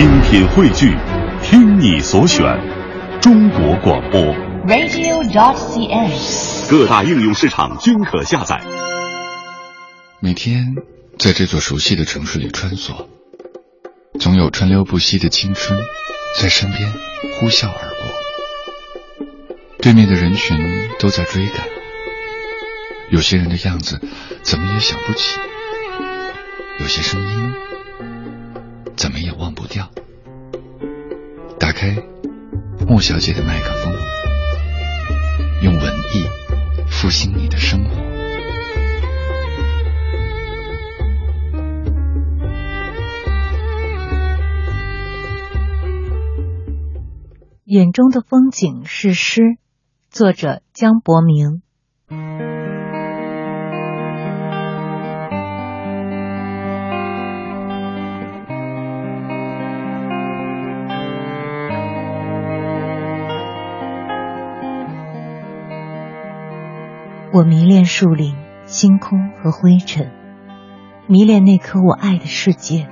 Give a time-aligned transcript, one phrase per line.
[0.00, 0.96] 精品汇聚，
[1.42, 2.42] 听你所选，
[3.20, 4.18] 中国广播。
[4.66, 6.70] radio.cn。
[6.70, 8.62] 各大应用市场均可下载。
[10.18, 10.74] 每天
[11.18, 13.08] 在这座熟悉的城市里穿梭，
[14.18, 15.78] 总有川流不息的青春
[16.40, 16.90] 在身边
[17.38, 17.98] 呼啸而过。
[19.82, 20.56] 对面的人群
[20.98, 21.66] 都在追赶，
[23.10, 24.00] 有些人的样子
[24.40, 25.38] 怎么也想不起，
[26.80, 27.52] 有些声音
[28.96, 29.88] 怎么也忘不掉。
[31.60, 31.96] 打开
[32.88, 33.94] 莫小姐的麦克风，
[35.62, 36.26] 用文艺
[36.88, 38.10] 复兴你的生活。
[47.64, 49.42] 眼中的风景是诗，
[50.10, 51.62] 作者江伯明。
[67.32, 68.34] 我迷恋树林、
[68.66, 70.10] 星空和灰尘，
[71.06, 72.88] 迷恋那颗我爱的世界。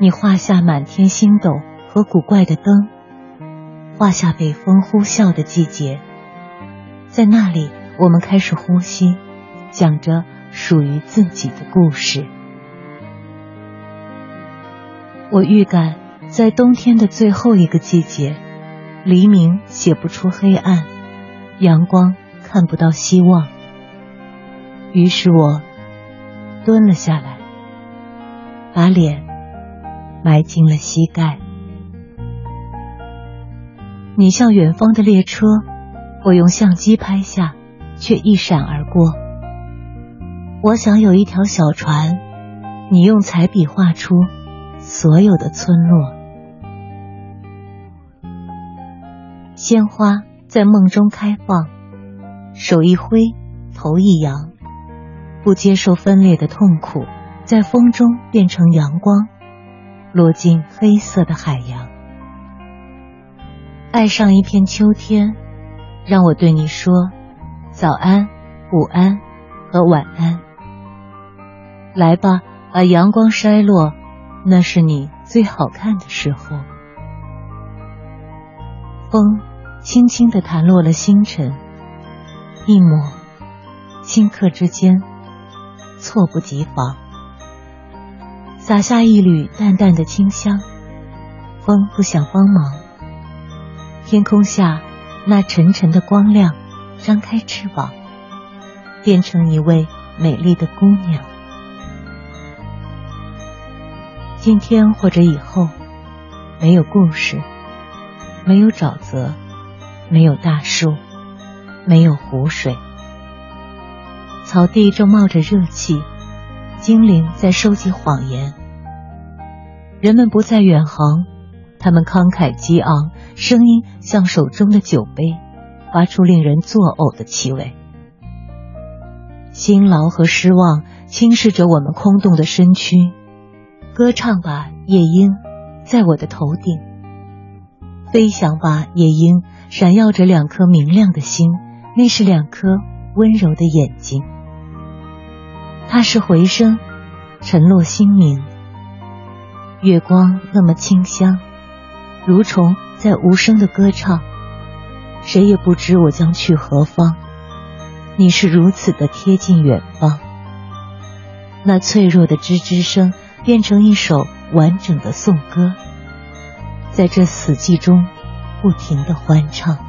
[0.00, 2.88] 你画下满天星斗和古怪的灯。
[3.96, 6.00] 画下北风呼啸的季节，
[7.06, 9.16] 在那里，我们开始呼吸，
[9.70, 12.26] 讲着属于自己的故事。
[15.30, 15.94] 我预感，
[16.26, 18.36] 在冬天的最后一个季节，
[19.04, 20.84] 黎明写不出黑暗，
[21.60, 22.16] 阳光
[22.50, 23.46] 看不到希望。
[24.92, 25.60] 于是我
[26.64, 27.36] 蹲了下来，
[28.74, 29.22] 把脸
[30.24, 31.38] 埋进了膝盖。
[34.16, 35.46] 你像远方的列车，
[36.24, 37.54] 我用相机拍下，
[37.96, 39.12] 却一闪而过。
[40.62, 42.18] 我想有一条小船，
[42.90, 44.14] 你用彩笔画出
[44.78, 46.14] 所有的村落。
[49.54, 51.68] 鲜花在梦中开放，
[52.58, 53.20] 手一挥，
[53.72, 54.50] 头一扬，
[55.44, 57.04] 不接受分裂的痛苦，
[57.44, 59.28] 在风中变成阳光，
[60.12, 61.86] 落进黑色的海洋。
[63.92, 65.36] 爱上一片秋天，
[66.04, 66.92] 让我对你说
[67.70, 68.28] 早安、
[68.72, 69.20] 午安
[69.70, 70.40] 和晚安。
[71.94, 72.40] 来吧，
[72.74, 73.92] 把阳光筛落，
[74.44, 76.56] 那是你最好看的时候。
[79.12, 79.38] 风
[79.80, 81.54] 轻轻地弹落了星辰，
[82.70, 82.98] 一抹，
[84.04, 85.02] 顷刻之间，
[85.98, 86.98] 猝不及防，
[88.58, 90.60] 洒下一缕淡淡的清香。
[91.62, 92.74] 风不想帮忙。
[94.04, 94.82] 天空下，
[95.26, 96.54] 那沉沉的光亮，
[96.98, 97.90] 张开翅膀，
[99.02, 101.24] 变成一位美丽的姑娘。
[104.36, 105.70] 今天或者以后，
[106.60, 107.40] 没有故事，
[108.44, 109.32] 没有沼泽，
[110.10, 110.94] 没有大树，
[111.88, 112.76] 没有湖水，
[114.44, 116.02] 草地正冒着热气，
[116.80, 118.52] 精灵在收集谎言，
[120.02, 121.24] 人们不再远航。
[121.78, 125.38] 他们慷慨激昂，声音像手中的酒杯，
[125.90, 127.74] 发出令人作呕的气味。
[129.52, 132.96] 辛劳和失望侵蚀着我们空洞的身躯。
[133.94, 135.30] 歌唱吧，夜莺，
[135.84, 136.76] 在我的头顶；
[138.12, 141.50] 飞翔吧，夜莺，闪耀着两颗明亮的星，
[141.98, 142.68] 那是两颗
[143.16, 144.22] 温柔的眼睛。
[145.88, 146.78] 它是回声，
[147.40, 148.40] 沉落心明。
[149.82, 151.40] 月光那么清香。
[152.24, 154.20] 蠕虫在无声的歌唱，
[155.22, 157.16] 谁也不知我将去何方。
[158.16, 160.20] 你是如此的贴近远方，
[161.64, 165.74] 那脆弱的吱吱声变成一首完整的颂歌，
[166.92, 168.06] 在这死寂中
[168.62, 169.87] 不停的欢唱。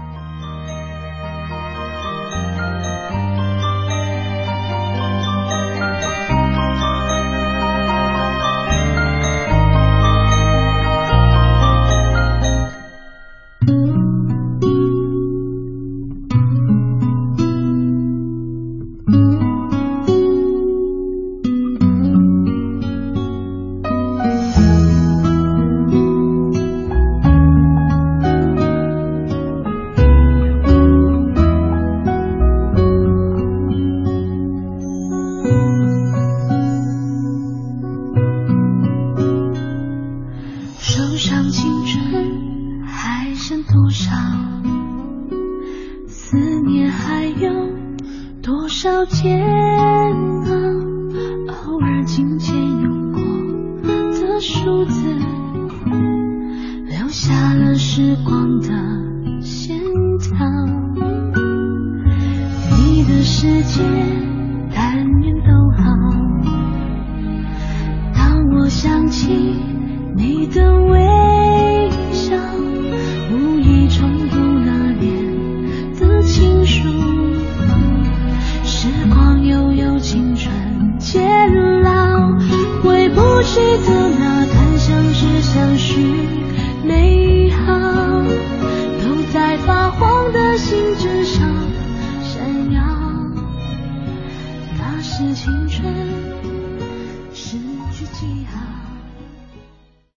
[48.89, 49.39] 到肩
[50.45, 50.51] 膀
[51.47, 53.21] 偶尔紧牵用过
[54.19, 55.15] 的数字
[56.88, 58.68] 留下了时光的
[59.41, 59.80] 线
[60.18, 60.44] 条
[62.71, 63.83] 你的世界
[64.74, 65.86] 但愿都好
[68.15, 69.31] 当我想起
[70.15, 72.36] 你的微笑
[80.01, 81.92] 青春渐老
[82.81, 86.00] 回不去的那段相知相许
[86.86, 87.38] 美。